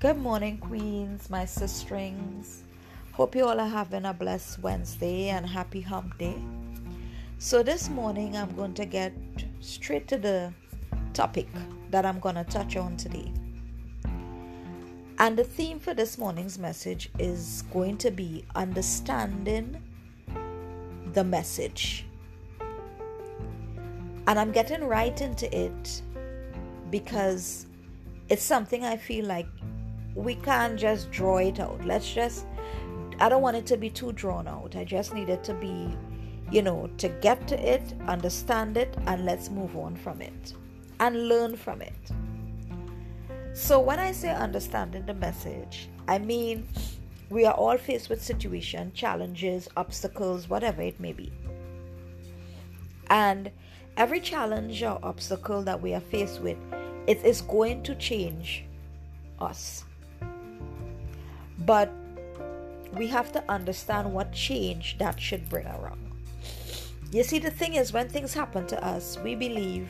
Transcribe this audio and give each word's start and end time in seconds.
Good 0.00 0.16
morning, 0.16 0.56
Queens, 0.56 1.28
my 1.28 1.44
sisterings. 1.44 2.62
Hope 3.12 3.34
you 3.34 3.44
all 3.44 3.60
are 3.60 3.68
having 3.68 4.06
a 4.06 4.14
blessed 4.14 4.60
Wednesday 4.60 5.28
and 5.28 5.44
happy 5.44 5.82
hump 5.82 6.16
day. 6.16 6.42
So, 7.36 7.62
this 7.62 7.90
morning 7.90 8.34
I'm 8.34 8.50
going 8.56 8.72
to 8.76 8.86
get 8.86 9.12
straight 9.60 10.08
to 10.08 10.16
the 10.16 10.54
topic 11.12 11.48
that 11.90 12.06
I'm 12.06 12.18
going 12.18 12.36
to 12.36 12.44
touch 12.44 12.76
on 12.76 12.96
today. 12.96 13.30
And 15.18 15.36
the 15.36 15.44
theme 15.44 15.78
for 15.78 15.92
this 15.92 16.16
morning's 16.16 16.58
message 16.58 17.10
is 17.18 17.64
going 17.70 17.98
to 17.98 18.10
be 18.10 18.46
understanding 18.54 19.82
the 21.12 21.24
message. 21.24 22.06
And 24.26 24.38
I'm 24.38 24.50
getting 24.50 24.82
right 24.82 25.20
into 25.20 25.54
it 25.54 26.00
because 26.88 27.66
it's 28.30 28.42
something 28.42 28.82
I 28.82 28.96
feel 28.96 29.26
like 29.26 29.46
we 30.20 30.34
can't 30.34 30.78
just 30.78 31.10
draw 31.10 31.38
it 31.38 31.58
out. 31.58 31.84
Let's 31.84 32.12
just, 32.12 32.46
I 33.18 33.28
don't 33.28 33.42
want 33.42 33.56
it 33.56 33.66
to 33.66 33.76
be 33.76 33.90
too 33.90 34.12
drawn 34.12 34.46
out. 34.46 34.76
I 34.76 34.84
just 34.84 35.14
need 35.14 35.28
it 35.28 35.42
to 35.44 35.54
be, 35.54 35.96
you 36.50 36.62
know, 36.62 36.90
to 36.98 37.08
get 37.08 37.48
to 37.48 37.60
it, 37.60 37.82
understand 38.06 38.76
it, 38.76 38.96
and 39.06 39.24
let's 39.24 39.50
move 39.50 39.76
on 39.76 39.96
from 39.96 40.20
it 40.20 40.54
and 41.00 41.28
learn 41.28 41.56
from 41.56 41.80
it. 41.82 42.10
So, 43.52 43.80
when 43.80 43.98
I 43.98 44.12
say 44.12 44.30
understanding 44.32 45.06
the 45.06 45.14
message, 45.14 45.88
I 46.06 46.18
mean 46.18 46.68
we 47.30 47.44
are 47.44 47.54
all 47.54 47.78
faced 47.78 48.08
with 48.08 48.22
situations, 48.22 48.92
challenges, 48.94 49.68
obstacles, 49.76 50.48
whatever 50.48 50.82
it 50.82 50.98
may 51.00 51.12
be. 51.12 51.32
And 53.08 53.50
every 53.96 54.20
challenge 54.20 54.82
or 54.82 54.98
obstacle 55.02 55.62
that 55.62 55.80
we 55.80 55.94
are 55.94 56.00
faced 56.00 56.40
with, 56.40 56.58
it 57.06 57.24
is 57.24 57.40
going 57.42 57.82
to 57.84 57.94
change 57.94 58.64
us. 59.40 59.84
But 61.66 61.92
we 62.96 63.06
have 63.08 63.32
to 63.32 63.44
understand 63.48 64.12
what 64.12 64.32
change 64.32 64.98
that 64.98 65.20
should 65.20 65.48
bring 65.48 65.66
around. 65.66 65.98
You 67.12 67.24
see, 67.24 67.38
the 67.38 67.50
thing 67.50 67.74
is, 67.74 67.92
when 67.92 68.08
things 68.08 68.34
happen 68.34 68.66
to 68.68 68.84
us, 68.84 69.18
we 69.22 69.34
believe 69.34 69.88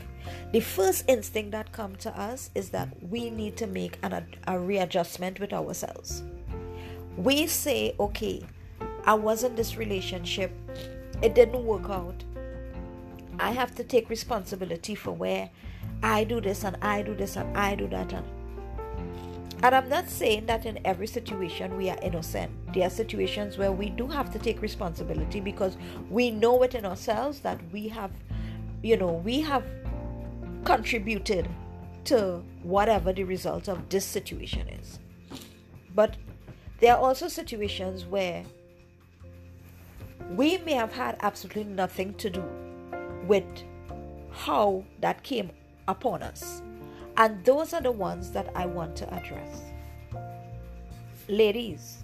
the 0.52 0.60
first 0.60 1.04
instinct 1.06 1.52
that 1.52 1.70
comes 1.72 1.98
to 1.98 2.18
us 2.18 2.50
is 2.54 2.70
that 2.70 2.88
we 3.10 3.30
need 3.30 3.56
to 3.58 3.66
make 3.66 3.98
an, 4.02 4.27
a 4.46 4.58
readjustment 4.58 5.38
with 5.38 5.52
ourselves. 5.52 6.22
We 7.16 7.46
say, 7.46 7.94
okay, 8.00 8.42
I 9.05 9.14
was 9.14 9.44
in 9.44 9.55
this 9.55 9.77
relationship, 9.77 10.52
it 11.22 11.34
didn't 11.34 11.64
work 11.64 11.90
out. 11.90 12.24
I 13.38 13.50
have 13.50 13.74
to 13.77 13.84
take 13.84 14.10
responsibility 14.10 14.94
for 14.94 15.12
where 15.12 15.50
I 16.02 16.24
do 16.24 16.40
this 16.40 16.64
and 16.64 16.77
I 16.82 17.02
do 17.02 17.14
this 17.14 17.36
and 17.36 17.56
I 17.56 17.74
do 17.74 17.86
that 17.88 18.12
and 18.12 18.27
and 19.62 19.75
I'm 19.75 19.89
not 19.89 20.08
saying 20.08 20.47
that 20.47 20.64
in 20.64 20.78
every 20.86 21.06
situation 21.06 21.77
we 21.77 21.91
are 21.91 21.98
innocent. 22.03 22.50
There 22.72 22.86
are 22.86 22.91
situations 22.91 23.58
where 23.58 23.72
we 23.72 23.91
do 23.91 24.06
have 24.06 24.33
to 24.33 24.39
take 24.39 24.62
responsibility 24.62 25.41
because 25.41 25.77
we 26.08 26.30
know 26.30 26.56
within 26.56 26.86
ourselves 26.86 27.41
that 27.41 27.61
we 27.70 27.89
have, 27.89 28.11
you 28.83 28.97
know, 28.97 29.12
we 29.12 29.41
have 29.42 29.64
contributed 30.64 31.48
to 32.05 32.42
whatever 32.62 33.12
the 33.12 33.25
result 33.25 33.69
of 33.69 33.89
this 33.91 34.05
situation 34.05 34.67
is. 34.69 34.98
But 35.95 36.17
there 36.78 36.95
are 36.95 36.98
also 36.98 37.28
situations 37.28 38.06
where 38.06 38.45
we 40.30 40.58
may 40.58 40.72
have 40.72 40.92
had 40.92 41.19
absolutely 41.20 41.64
nothing 41.64 42.14
to 42.14 42.30
do 42.30 42.45
with 43.27 43.45
how 44.30 44.84
that 45.00 45.22
came 45.22 45.50
upon 45.86 46.22
us. 46.22 46.62
And 47.20 47.44
those 47.44 47.74
are 47.74 47.82
the 47.82 47.92
ones 47.92 48.30
that 48.30 48.50
I 48.56 48.64
want 48.64 48.96
to 48.96 49.14
address. 49.14 49.60
Ladies, 51.28 52.02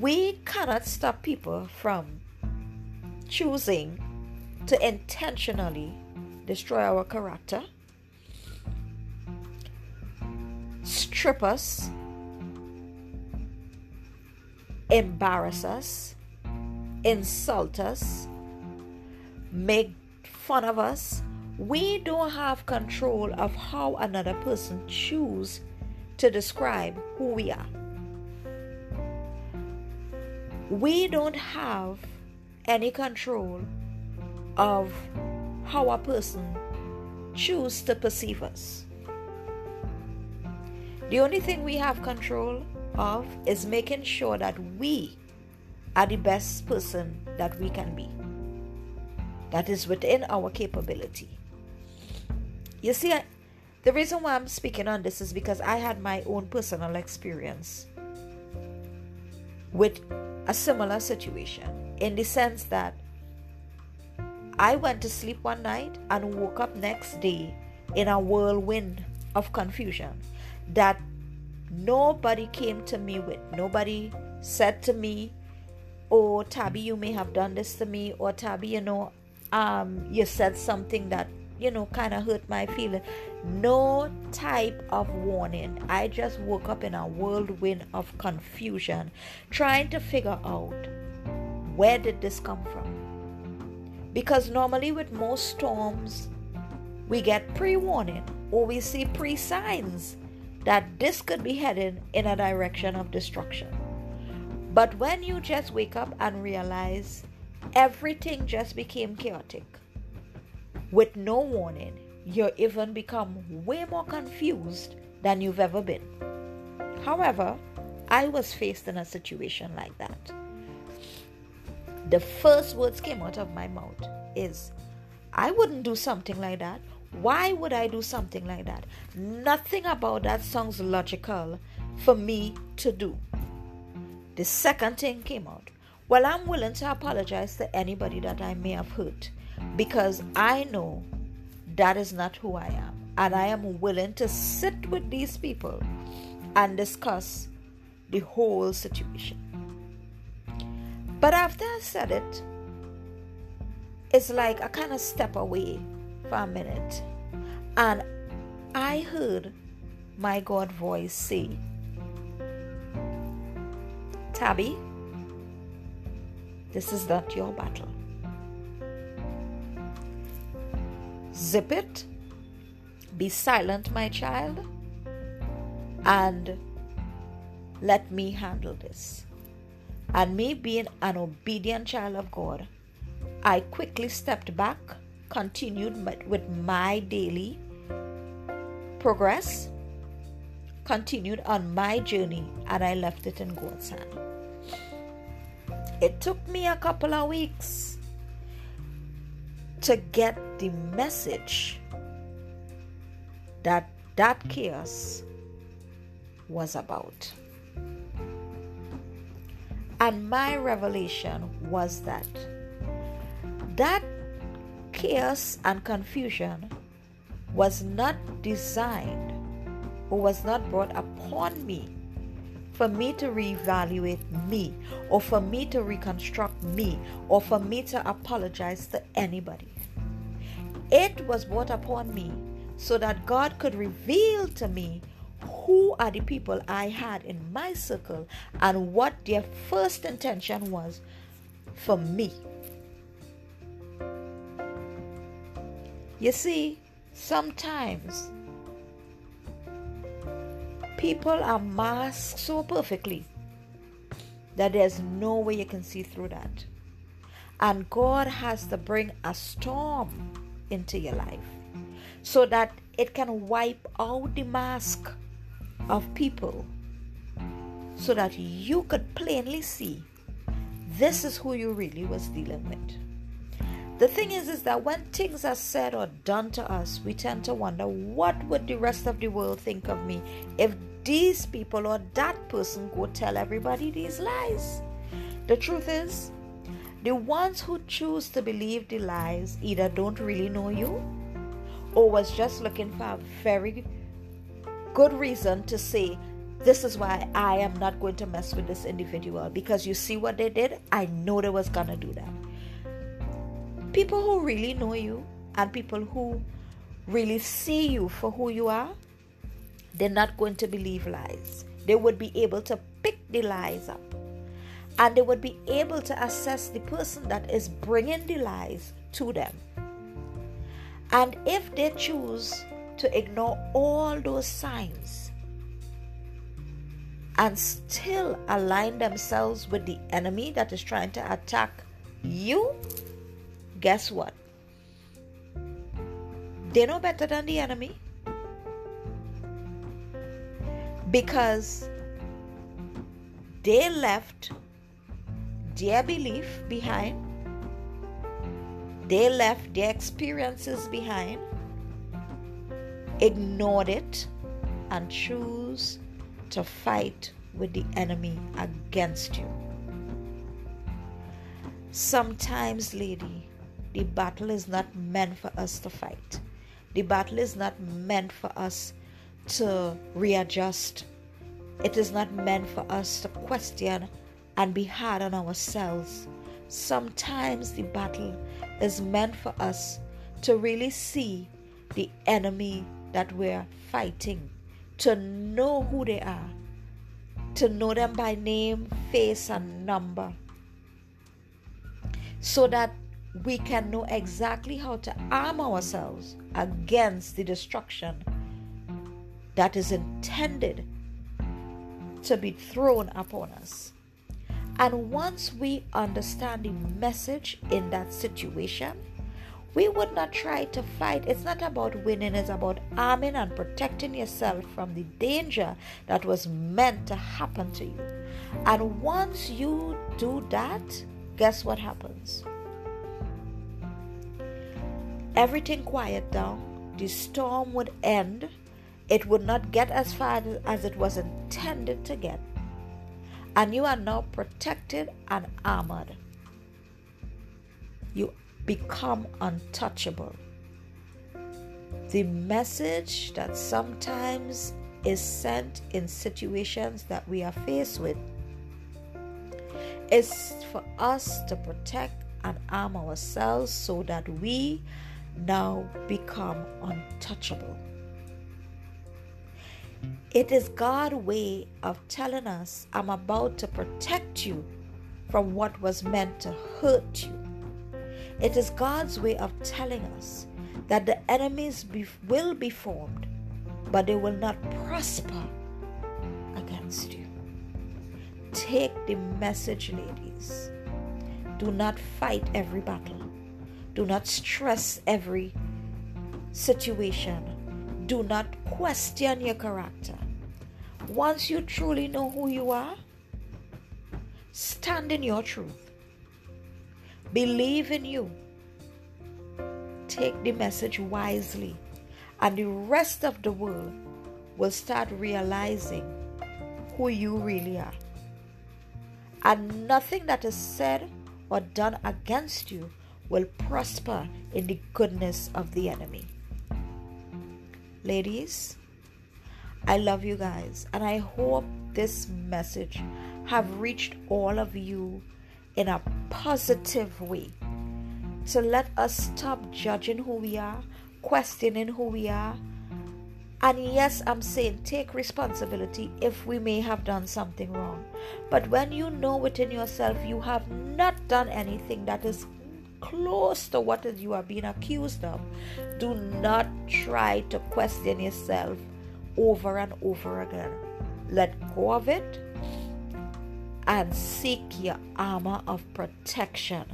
we 0.00 0.40
cannot 0.46 0.86
stop 0.86 1.20
people 1.20 1.68
from 1.78 2.06
choosing 3.28 4.00
to 4.66 4.86
intentionally 4.86 5.92
destroy 6.46 6.80
our 6.80 7.04
character, 7.04 7.62
strip 10.82 11.42
us, 11.42 11.90
embarrass 14.88 15.66
us, 15.66 16.14
insult 17.04 17.78
us, 17.78 18.26
make 19.52 19.94
fun 20.24 20.64
of 20.64 20.78
us, 20.78 21.22
we 21.58 21.98
don't 21.98 22.30
have 22.30 22.64
control 22.66 23.34
of 23.34 23.52
how 23.52 23.96
another 23.96 24.34
person 24.44 24.80
choose 24.86 25.60
to 26.16 26.30
describe 26.30 26.96
who 27.16 27.32
we 27.32 27.50
are. 27.50 27.66
We 30.70 31.08
don't 31.08 31.34
have 31.34 31.98
any 32.66 32.92
control 32.92 33.60
of 34.56 34.92
how 35.64 35.90
a 35.90 35.98
person 35.98 36.56
choose 37.34 37.82
to 37.82 37.96
perceive 37.96 38.42
us. 38.44 38.84
The 41.10 41.18
only 41.18 41.40
thing 41.40 41.64
we 41.64 41.76
have 41.76 42.02
control 42.02 42.62
of 42.96 43.26
is 43.46 43.66
making 43.66 44.04
sure 44.04 44.38
that 44.38 44.56
we 44.76 45.16
are 45.96 46.06
the 46.06 46.16
best 46.16 46.66
person 46.66 47.18
that 47.36 47.58
we 47.58 47.68
can 47.70 47.96
be. 47.96 48.08
That 49.50 49.68
is 49.68 49.88
within 49.88 50.24
our 50.28 50.50
capability. 50.50 51.30
You 52.80 52.92
see, 52.92 53.12
I, 53.12 53.24
the 53.82 53.92
reason 53.92 54.22
why 54.22 54.34
I'm 54.34 54.48
speaking 54.48 54.88
on 54.88 55.02
this 55.02 55.20
is 55.20 55.32
because 55.32 55.60
I 55.60 55.76
had 55.76 56.00
my 56.00 56.22
own 56.26 56.46
personal 56.46 56.96
experience 56.96 57.86
with 59.72 60.00
a 60.46 60.54
similar 60.54 61.00
situation 61.00 61.94
in 61.98 62.14
the 62.14 62.24
sense 62.24 62.64
that 62.64 62.94
I 64.58 64.76
went 64.76 65.02
to 65.02 65.08
sleep 65.08 65.38
one 65.42 65.62
night 65.62 65.98
and 66.10 66.34
woke 66.34 66.58
up 66.58 66.74
next 66.74 67.20
day 67.20 67.54
in 67.94 68.08
a 68.08 68.18
whirlwind 68.18 69.04
of 69.34 69.52
confusion 69.52 70.20
that 70.74 71.00
nobody 71.70 72.48
came 72.52 72.84
to 72.86 72.98
me 72.98 73.20
with. 73.20 73.38
Nobody 73.52 74.12
said 74.40 74.82
to 74.84 74.92
me, 74.92 75.32
Oh, 76.10 76.42
Tabby, 76.42 76.80
you 76.80 76.96
may 76.96 77.12
have 77.12 77.34
done 77.34 77.54
this 77.54 77.74
to 77.74 77.86
me, 77.86 78.14
or 78.18 78.32
Tabby, 78.32 78.68
you 78.68 78.80
know, 78.80 79.12
um, 79.52 80.06
you 80.10 80.24
said 80.24 80.56
something 80.56 81.10
that 81.10 81.28
you 81.58 81.70
know, 81.70 81.86
kind 81.86 82.14
of 82.14 82.24
hurt 82.24 82.48
my 82.48 82.66
feeling. 82.66 83.02
No 83.44 84.10
type 84.32 84.82
of 84.90 85.08
warning. 85.10 85.82
I 85.88 86.08
just 86.08 86.40
woke 86.40 86.68
up 86.68 86.84
in 86.84 86.94
a 86.94 87.06
whirlwind 87.06 87.84
of 87.94 88.16
confusion, 88.18 89.10
trying 89.50 89.90
to 89.90 90.00
figure 90.00 90.38
out 90.44 90.74
where 91.76 91.98
did 91.98 92.20
this 92.20 92.40
come 92.40 92.62
from. 92.64 94.10
Because 94.12 94.50
normally 94.50 94.92
with 94.92 95.12
most 95.12 95.50
storms, 95.50 96.28
we 97.08 97.20
get 97.20 97.54
pre-warning 97.54 98.24
or 98.50 98.66
we 98.66 98.80
see 98.80 99.04
pre-signs 99.04 100.16
that 100.64 100.98
this 100.98 101.22
could 101.22 101.42
be 101.42 101.54
heading 101.54 102.00
in 102.12 102.26
a 102.26 102.36
direction 102.36 102.96
of 102.96 103.10
destruction. 103.10 103.68
But 104.74 104.94
when 104.96 105.22
you 105.22 105.40
just 105.40 105.72
wake 105.72 105.96
up 105.96 106.14
and 106.20 106.42
realize 106.42 107.22
everything 107.74 108.46
just 108.46 108.76
became 108.76 109.16
chaotic 109.16 109.64
with 110.90 111.16
no 111.16 111.40
warning, 111.40 111.98
you 112.24 112.50
even 112.56 112.92
become 112.92 113.36
way 113.64 113.84
more 113.90 114.04
confused 114.04 114.94
than 115.22 115.40
you've 115.40 115.60
ever 115.60 115.82
been. 115.82 116.02
However, 117.04 117.56
I 118.08 118.28
was 118.28 118.52
faced 118.52 118.88
in 118.88 118.98
a 118.98 119.04
situation 119.04 119.74
like 119.76 119.96
that. 119.98 120.32
The 122.10 122.20
first 122.20 122.76
words 122.76 123.00
came 123.00 123.22
out 123.22 123.38
of 123.38 123.52
my 123.52 123.68
mouth 123.68 124.02
is, 124.34 124.72
I 125.32 125.50
wouldn't 125.50 125.82
do 125.82 125.94
something 125.94 126.40
like 126.40 126.58
that. 126.60 126.80
Why 127.20 127.52
would 127.52 127.72
I 127.72 127.86
do 127.86 128.02
something 128.02 128.46
like 128.46 128.66
that? 128.66 128.84
Nothing 129.14 129.86
about 129.86 130.22
that 130.22 130.42
sounds 130.42 130.80
logical 130.80 131.58
for 132.04 132.14
me 132.14 132.54
to 132.76 132.92
do. 132.92 133.16
The 134.36 134.44
second 134.44 134.98
thing 134.98 135.22
came 135.22 135.46
out. 135.46 135.70
Well, 136.08 136.24
I'm 136.24 136.46
willing 136.46 136.72
to 136.74 136.90
apologize 136.90 137.56
to 137.56 137.74
anybody 137.76 138.20
that 138.20 138.40
I 138.40 138.54
may 138.54 138.70
have 138.70 138.90
hurt 138.92 139.30
because 139.78 140.24
I 140.34 140.64
know 140.64 141.04
that 141.76 141.96
is 141.96 142.12
not 142.12 142.34
who 142.36 142.56
I 142.56 142.66
am. 142.66 142.94
And 143.16 143.34
I 143.34 143.46
am 143.46 143.80
willing 143.80 144.12
to 144.14 144.28
sit 144.28 144.90
with 144.90 145.08
these 145.08 145.36
people 145.36 145.80
and 146.56 146.76
discuss 146.76 147.48
the 148.10 148.18
whole 148.18 148.72
situation. 148.72 149.38
But 151.20 151.32
after 151.32 151.64
I 151.64 151.78
said 151.80 152.10
it, 152.10 152.42
it's 154.12 154.30
like 154.30 154.60
I 154.62 154.68
kind 154.68 154.92
of 154.92 155.00
step 155.00 155.36
away 155.36 155.80
for 156.28 156.36
a 156.36 156.46
minute. 156.46 157.02
And 157.76 158.02
I 158.74 159.00
heard 159.00 159.52
my 160.16 160.40
God 160.40 160.72
voice 160.72 161.12
say, 161.12 161.56
Tabby, 164.32 164.76
this 166.72 166.92
is 166.92 167.08
not 167.08 167.36
your 167.36 167.52
battle. 167.52 167.88
Zip 171.38 171.70
it. 171.72 172.04
Be 173.16 173.28
silent, 173.28 173.90
my 173.92 174.08
child. 174.08 174.58
and 176.04 176.58
let 177.82 178.10
me 178.10 178.30
handle 178.30 178.74
this. 178.74 179.26
And 180.14 180.36
me 180.36 180.54
being 180.54 180.88
an 181.02 181.16
obedient 181.16 181.86
child 181.86 182.16
of 182.16 182.30
God, 182.30 182.66
I 183.42 183.60
quickly 183.60 184.08
stepped 184.08 184.56
back, 184.56 184.78
continued 185.28 185.96
with 186.26 186.48
my 186.48 187.00
daily 187.00 187.58
progress, 188.98 189.68
continued 190.84 191.40
on 191.44 191.74
my 191.74 191.98
journey, 191.98 192.50
and 192.66 192.82
I 192.82 192.94
left 192.94 193.26
it 193.26 193.40
in 193.40 193.54
God's 193.54 193.90
hand. 193.90 194.18
It 196.00 196.20
took 196.20 196.46
me 196.48 196.66
a 196.66 196.76
couple 196.76 197.12
of 197.12 197.28
weeks 197.28 197.97
to 199.82 199.96
get 199.96 200.36
the 200.58 200.70
message 200.70 201.80
that 203.62 203.90
that 204.16 204.46
chaos 204.48 205.22
was 206.48 206.74
about. 206.74 207.32
And 210.00 210.28
my 210.30 210.56
revelation 210.56 211.50
was 211.70 212.00
that 212.02 212.26
that 213.76 214.02
chaos 214.92 215.58
and 215.64 215.82
confusion 215.84 216.70
was 217.54 217.82
not 217.82 218.16
designed 218.42 219.32
or 220.10 220.20
was 220.20 220.44
not 220.44 220.68
brought 220.70 220.94
upon 220.96 221.64
me 221.66 221.97
for 222.78 222.86
me 222.86 223.12
to 223.12 223.26
reevaluate 223.26 224.20
me 224.48 224.72
or 225.10 225.20
for 225.20 225.40
me 225.40 225.66
to 225.66 225.82
reconstruct 225.82 226.62
me 226.62 226.96
or 227.28 227.40
for 227.40 227.58
me 227.58 227.82
to 227.82 228.08
apologize 228.08 228.86
to 228.86 229.02
anybody. 229.16 229.66
It 230.92 231.26
was 231.26 231.44
brought 231.44 231.70
upon 231.70 232.14
me 232.14 232.30
so 232.76 232.96
that 232.96 233.26
God 233.26 233.58
could 233.58 233.74
reveal 233.74 234.46
to 234.46 234.68
me 234.68 235.02
who 235.40 235.96
are 235.98 236.12
the 236.12 236.20
people 236.20 236.60
I 236.68 236.88
had 236.88 237.24
in 237.24 237.52
my 237.52 237.72
circle 237.72 238.28
and 238.60 238.92
what 238.92 239.14
their 239.26 239.42
first 239.68 240.04
intention 240.04 240.70
was 240.70 241.00
for 241.74 241.98
me. 241.98 242.32
You 246.20 246.30
see, 246.30 246.78
sometimes 247.12 248.30
people 250.98 251.32
are 251.32 251.60
masked 251.60 252.40
so 252.40 252.62
perfectly 252.62 253.24
that 254.56 254.72
there's 254.72 254.98
no 254.98 255.38
way 255.38 255.54
you 255.54 255.64
can 255.64 255.82
see 255.82 256.02
through 256.02 256.28
that. 256.28 256.64
And 257.60 257.88
God 257.88 258.26
has 258.26 258.66
to 258.66 258.76
bring 258.76 259.12
a 259.24 259.32
storm 259.32 260.10
into 260.70 260.98
your 260.98 261.14
life 261.14 261.48
so 262.22 262.44
that 262.46 262.72
it 262.98 263.14
can 263.14 263.46
wipe 263.46 263.86
out 264.00 264.34
the 264.34 264.42
mask 264.42 265.10
of 265.88 266.04
people 266.14 266.66
so 267.94 268.12
that 268.14 268.36
you 268.36 268.82
could 268.84 269.14
plainly 269.14 269.62
see 269.62 270.02
this 270.98 271.24
is 271.24 271.36
who 271.36 271.54
you 271.54 271.72
really 271.72 272.04
was 272.04 272.26
dealing 272.28 272.68
with. 272.68 273.98
The 273.98 274.08
thing 274.08 274.30
is, 274.30 274.48
is 274.48 274.62
that 274.62 274.84
when 274.84 275.04
things 275.06 275.44
are 275.44 275.56
said 275.56 275.94
or 275.94 276.08
done 276.24 276.50
to 276.52 276.70
us, 276.70 277.00
we 277.04 277.14
tend 277.14 277.44
to 277.44 277.54
wonder 277.54 277.86
what 277.86 278.42
would 278.44 278.66
the 278.68 278.76
rest 278.76 279.06
of 279.06 279.18
the 279.18 279.26
world 279.28 279.60
think 279.60 279.88
of 279.88 280.04
me 280.06 280.22
if 280.56 280.74
these 281.08 281.46
people 281.46 281.86
or 281.86 281.98
that 282.14 282.48
person 282.48 282.90
go 282.94 283.06
tell 283.06 283.36
everybody 283.36 283.90
these 283.90 284.20
lies. 284.20 284.82
The 285.46 285.56
truth 285.56 285.88
is, 285.88 286.30
the 287.02 287.14
ones 287.14 287.60
who 287.60 287.78
choose 287.86 288.28
to 288.30 288.42
believe 288.42 288.88
the 288.88 288.98
lies 288.98 289.56
either 289.62 289.88
don't 289.88 290.20
really 290.20 290.48
know 290.48 290.68
you 290.68 291.02
or 291.94 292.10
was 292.10 292.36
just 292.36 292.60
looking 292.60 292.92
for 292.98 293.04
a 293.04 293.18
very 293.42 293.84
good 294.92 295.14
reason 295.14 295.62
to 295.64 295.78
say, 295.78 296.18
This 296.58 296.84
is 296.84 296.98
why 296.98 297.28
I 297.34 297.56
am 297.58 297.74
not 297.74 297.98
going 298.00 298.16
to 298.16 298.26
mess 298.26 298.54
with 298.54 298.66
this 298.66 298.84
individual 298.84 299.48
because 299.48 299.86
you 299.86 299.94
see 299.94 300.16
what 300.16 300.36
they 300.36 300.50
did? 300.50 300.78
I 300.92 301.06
know 301.06 301.40
they 301.40 301.48
was 301.48 301.68
gonna 301.68 301.96
do 301.96 302.12
that 302.12 302.32
people 303.92 304.22
who 304.22 304.40
really 304.40 304.74
know 304.74 304.92
you 304.92 305.24
and 305.56 305.72
people 305.72 306.04
who 306.04 306.40
really 307.06 307.38
see 307.38 307.86
you 307.88 308.08
for 308.08 308.30
who 308.30 308.50
you 308.50 308.68
are, 308.68 308.90
they're 309.98 310.08
not 310.08 310.36
going 310.36 310.54
to 310.56 310.66
believe 310.66 311.06
lies. 311.06 311.64
They 311.86 311.96
would 311.96 312.18
be 312.18 312.32
able 312.34 312.62
to 312.62 312.78
pick 313.02 313.18
the 313.30 313.42
lies 313.42 313.88
up 313.88 314.00
and 314.98 315.16
they 315.16 315.22
would 315.22 315.40
be 315.40 315.56
able 315.68 316.02
to 316.02 316.24
assess 316.24 316.68
the 316.68 316.80
person 316.80 317.28
that 317.28 317.50
is 317.50 317.68
bringing 317.68 318.26
the 318.26 318.38
lies 318.38 318.92
to 319.12 319.32
them. 319.32 319.52
And 321.12 321.36
if 321.46 321.74
they 321.74 321.90
choose 321.96 322.64
to 322.98 323.16
ignore 323.16 323.56
all 323.74 324.20
those 324.20 324.46
signs 324.46 325.30
and 327.38 327.56
still 327.56 328.38
align 328.48 328.98
themselves 328.98 329.70
with 329.70 329.86
the 329.86 329.98
enemy 330.10 330.50
that 330.52 330.72
is 330.72 330.82
trying 330.82 331.12
to 331.12 331.32
attack 331.32 331.84
you, 332.22 332.74
guess 333.80 334.10
what? 334.10 334.34
They 336.72 336.84
know 336.84 336.98
better 336.98 337.26
than 337.26 337.46
the 337.46 337.60
enemy. 337.60 337.96
Because 341.10 341.88
they 343.62 343.88
left 343.88 344.52
their 345.74 346.02
belief 346.02 346.60
behind, 346.68 347.24
they 349.08 349.30
left 349.30 349.72
their 349.72 349.88
experiences 349.88 350.86
behind, 350.88 351.40
ignored 353.20 353.88
it, 353.88 354.26
and 354.90 355.10
choose 355.10 355.98
to 356.50 356.62
fight 356.62 357.32
with 357.54 357.72
the 357.72 357.86
enemy 357.96 358.38
against 358.58 359.38
you. 359.38 359.48
Sometimes, 361.90 362.92
lady, 362.92 363.48
the 363.94 364.04
battle 364.04 364.50
is 364.50 364.68
not 364.68 364.94
meant 364.94 365.38
for 365.38 365.50
us 365.56 365.78
to 365.78 365.88
fight. 365.88 366.40
The 366.92 367.02
battle 367.02 367.38
is 367.38 367.56
not 367.56 367.80
meant 367.80 368.30
for 368.30 368.52
us 368.56 368.92
to 369.48 369.96
readjust. 370.14 371.04
It 371.82 371.96
is 371.96 372.12
not 372.12 372.32
meant 372.32 372.68
for 372.68 372.84
us 372.90 373.20
to 373.22 373.28
question 373.28 374.08
and 374.56 374.74
be 374.74 374.84
hard 374.84 375.22
on 375.22 375.34
ourselves. 375.34 376.28
Sometimes 376.68 377.72
the 377.72 377.82
battle 377.82 378.36
is 378.80 379.00
meant 379.00 379.34
for 379.34 379.54
us 379.58 380.00
to 380.42 380.56
really 380.56 380.90
see 380.90 381.48
the 381.94 382.10
enemy 382.26 382.84
that 383.12 383.32
we're 383.32 383.66
fighting, 383.90 384.50
to 384.98 385.16
know 385.16 385.82
who 385.84 386.04
they 386.04 386.20
are, 386.20 386.50
to 387.54 387.68
know 387.68 387.94
them 387.94 388.12
by 388.12 388.34
name, 388.34 388.88
face, 389.10 389.50
and 389.50 389.86
number, 389.86 390.32
so 392.40 392.66
that 392.66 392.92
we 393.44 393.56
can 393.58 393.90
know 393.90 394.04
exactly 394.04 394.76
how 394.76 394.96
to 394.96 395.14
arm 395.30 395.60
ourselves 395.60 396.36
against 396.54 397.36
the 397.36 397.44
destruction 397.44 398.22
that 399.58 399.74
is 399.74 399.90
intended 399.90 400.84
to 402.22 402.36
be 402.36 402.52
thrown 402.52 403.10
upon 403.16 403.50
us. 403.54 403.92
And 404.78 405.10
once 405.10 405.52
we 405.52 405.84
understand 405.92 406.62
the 406.62 406.70
message 407.00 407.58
in 407.72 407.90
that 407.90 408.12
situation, 408.12 408.96
we 409.74 409.88
would 409.88 410.14
not 410.14 410.32
try 410.32 410.66
to 410.66 410.82
fight. 410.96 411.26
It's 411.26 411.42
not 411.42 411.60
about 411.60 412.04
winning, 412.04 412.36
it's 412.36 412.50
about 412.50 412.78
arming 412.96 413.34
and 413.34 413.56
protecting 413.56 414.14
yourself 414.14 414.64
from 414.76 414.94
the 414.94 415.02
danger 415.18 415.74
that 416.06 416.24
was 416.24 416.46
meant 416.46 417.08
to 417.08 417.16
happen 417.16 417.72
to 417.72 417.84
you. 417.84 418.00
And 418.64 419.02
once 419.02 419.50
you 419.50 419.96
do 420.18 420.46
that, 420.50 421.04
guess 421.36 421.64
what 421.64 421.80
happens? 421.80 422.44
everything 425.38 425.84
quiet 425.84 426.28
down, 426.32 426.58
the 426.98 427.06
storm 427.06 427.72
would 427.72 427.90
end, 428.02 428.48
it 429.08 429.26
would 429.26 429.44
not 429.44 429.72
get 429.72 429.90
as 429.90 430.12
far 430.12 430.42
as 430.66 430.84
it 430.84 430.96
was 430.96 431.16
intended 431.16 432.04
to 432.04 432.16
get, 432.16 432.40
and 433.56 433.74
you 433.74 433.84
are 433.84 433.96
now 433.96 434.24
protected 434.32 435.10
and 435.28 435.46
armored. 435.64 436.16
You 438.14 438.32
become 438.66 439.26
untouchable. 439.40 440.34
The 442.10 442.22
message 442.22 443.32
that 443.34 443.56
sometimes 443.56 444.74
is 445.04 445.20
sent 445.20 445.82
in 445.90 446.08
situations 446.08 447.04
that 447.04 447.26
we 447.28 447.42
are 447.42 447.52
faced 447.52 448.00
with 448.00 448.16
is 450.10 450.54
for 450.72 450.82
us 450.98 451.44
to 451.44 451.56
protect 451.56 452.24
and 452.44 452.58
arm 452.70 452.96
ourselves 452.96 453.70
so 453.70 454.02
that 454.04 454.28
we 454.40 454.82
now 455.46 455.88
become 456.08 456.64
untouchable. 456.82 457.76
It 460.32 460.52
is 460.52 460.68
God's 460.68 461.14
way 461.14 461.66
of 461.82 462.06
telling 462.08 462.46
us, 462.46 462.86
I'm 462.92 463.08
about 463.08 463.56
to 463.58 463.66
protect 463.66 464.44
you 464.44 464.62
from 465.30 465.54
what 465.54 465.80
was 465.80 466.02
meant 466.02 466.38
to 466.40 466.54
hurt 466.80 467.24
you. 467.24 467.32
It 468.38 468.54
is 468.54 468.68
God's 468.70 469.18
way 469.18 469.38
of 469.38 469.52
telling 469.62 470.04
us 470.18 470.46
that 470.88 471.06
the 471.06 471.18
enemies 471.30 471.82
be, 471.82 472.04
will 472.28 472.52
be 472.52 472.68
formed, 472.68 473.26
but 473.90 474.06
they 474.06 474.16
will 474.16 474.36
not 474.36 474.56
prosper 474.84 475.42
against 476.56 477.14
you. 477.14 477.26
Take 478.52 478.92
the 479.06 479.14
message, 479.14 479.92
ladies. 479.92 480.70
Do 481.56 481.70
not 481.70 481.98
fight 481.98 482.46
every 482.54 482.82
battle. 482.82 483.22
Do 483.94 484.04
not 484.04 484.26
stress 484.26 485.00
every 485.06 485.54
situation. 486.52 487.57
Do 488.08 488.22
not 488.22 488.46
question 488.64 489.42
your 489.42 489.54
character. 489.54 490.16
Once 491.08 491.50
you 491.50 491.60
truly 491.60 492.08
know 492.08 492.30
who 492.30 492.48
you 492.48 492.70
are, 492.70 492.94
stand 494.52 495.12
in 495.12 495.22
your 495.22 495.42
truth. 495.42 495.90
Believe 497.34 497.90
in 497.90 498.06
you. 498.06 498.30
Take 500.08 500.42
the 500.42 500.52
message 500.52 500.98
wisely, 500.98 501.76
and 502.40 502.56
the 502.56 502.64
rest 502.64 503.26
of 503.26 503.42
the 503.42 503.52
world 503.52 503.92
will 504.56 504.70
start 504.70 505.10
realizing 505.10 506.08
who 506.96 507.08
you 507.08 507.36
really 507.36 507.76
are. 507.76 507.92
And 509.42 509.86
nothing 509.86 510.24
that 510.24 510.46
is 510.46 510.54
said 510.54 511.10
or 511.50 511.60
done 511.60 511.98
against 512.04 512.72
you 512.72 512.90
will 513.28 513.44
prosper 513.68 514.26
in 514.54 514.66
the 514.66 514.80
goodness 514.94 515.50
of 515.54 515.74
the 515.74 515.90
enemy. 515.90 516.24
Ladies, 518.08 518.78
I 519.86 519.98
love 519.98 520.24
you 520.24 520.36
guys 520.36 520.86
and 520.94 521.04
I 521.04 521.18
hope 521.18 521.66
this 521.92 522.26
message 522.26 523.02
have 523.44 523.80
reached 523.80 524.14
all 524.30 524.58
of 524.58 524.74
you 524.74 525.20
in 525.76 525.88
a 525.88 526.00
positive 526.30 527.20
way. 527.20 527.50
So 528.46 528.60
let 528.60 528.88
us 528.96 529.14
stop 529.14 529.70
judging 529.72 530.16
who 530.16 530.36
we 530.36 530.56
are, 530.56 530.82
questioning 531.20 531.88
who 531.88 532.04
we 532.04 532.30
are. 532.30 532.56
And 533.60 533.84
yes, 533.84 534.22
I'm 534.26 534.40
saying 534.40 534.84
take 534.84 535.12
responsibility 535.12 536.10
if 536.22 536.46
we 536.46 536.58
may 536.58 536.80
have 536.80 537.04
done 537.04 537.26
something 537.26 537.70
wrong. 537.74 538.02
But 538.48 538.70
when 538.70 538.90
you 538.90 539.10
know 539.10 539.36
within 539.36 539.70
yourself 539.70 540.16
you 540.24 540.40
have 540.40 540.66
not 540.70 541.28
done 541.28 541.50
anything 541.50 542.06
that 542.06 542.24
is 542.24 542.46
close 543.00 543.68
to 543.68 543.80
what 543.80 544.04
you 544.18 544.32
are 544.32 544.42
being 544.42 544.64
accused 544.64 545.24
of, 545.24 545.40
do 545.98 546.14
not 546.14 546.66
try 546.88 547.40
to 547.50 547.58
question 547.70 548.20
yourself 548.20 548.78
over 549.36 549.78
and 549.78 549.92
over 550.02 550.42
again. 550.42 550.72
Let 551.30 551.74
go 551.74 551.92
of 551.92 552.08
it 552.08 552.40
and 553.86 554.14
seek 554.14 554.62
your 554.80 554.98
armor 555.16 555.62
of 555.66 555.82
protection 555.94 556.84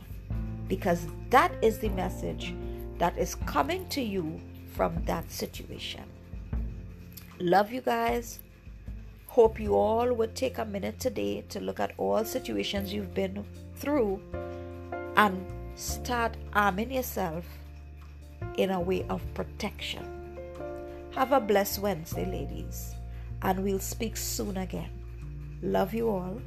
because 0.68 1.06
that 1.30 1.52
is 1.62 1.78
the 1.78 1.88
message 1.90 2.54
that 2.98 3.18
is 3.18 3.34
coming 3.34 3.88
to 3.88 4.00
you 4.00 4.40
from 4.74 5.02
that 5.04 5.30
situation. 5.30 6.04
Love 7.40 7.72
you 7.72 7.80
guys. 7.80 8.40
Hope 9.26 9.58
you 9.58 9.74
all 9.74 10.12
would 10.12 10.36
take 10.36 10.58
a 10.58 10.64
minute 10.64 11.00
today 11.00 11.42
to 11.48 11.58
look 11.58 11.80
at 11.80 11.92
all 11.96 12.24
situations 12.24 12.92
you've 12.92 13.14
been 13.14 13.44
through 13.74 14.20
and 15.16 15.44
start 15.74 16.36
arming 16.52 16.92
yourself 16.92 17.44
in 18.56 18.70
a 18.70 18.80
way 18.80 19.04
of 19.08 19.22
protection. 19.34 20.38
Have 21.14 21.32
a 21.32 21.40
blessed 21.40 21.80
Wednesday, 21.80 22.24
ladies, 22.24 22.94
and 23.42 23.62
we'll 23.62 23.78
speak 23.78 24.16
soon 24.16 24.56
again. 24.56 24.90
Love 25.62 25.94
you 25.94 26.08
all. 26.08 26.40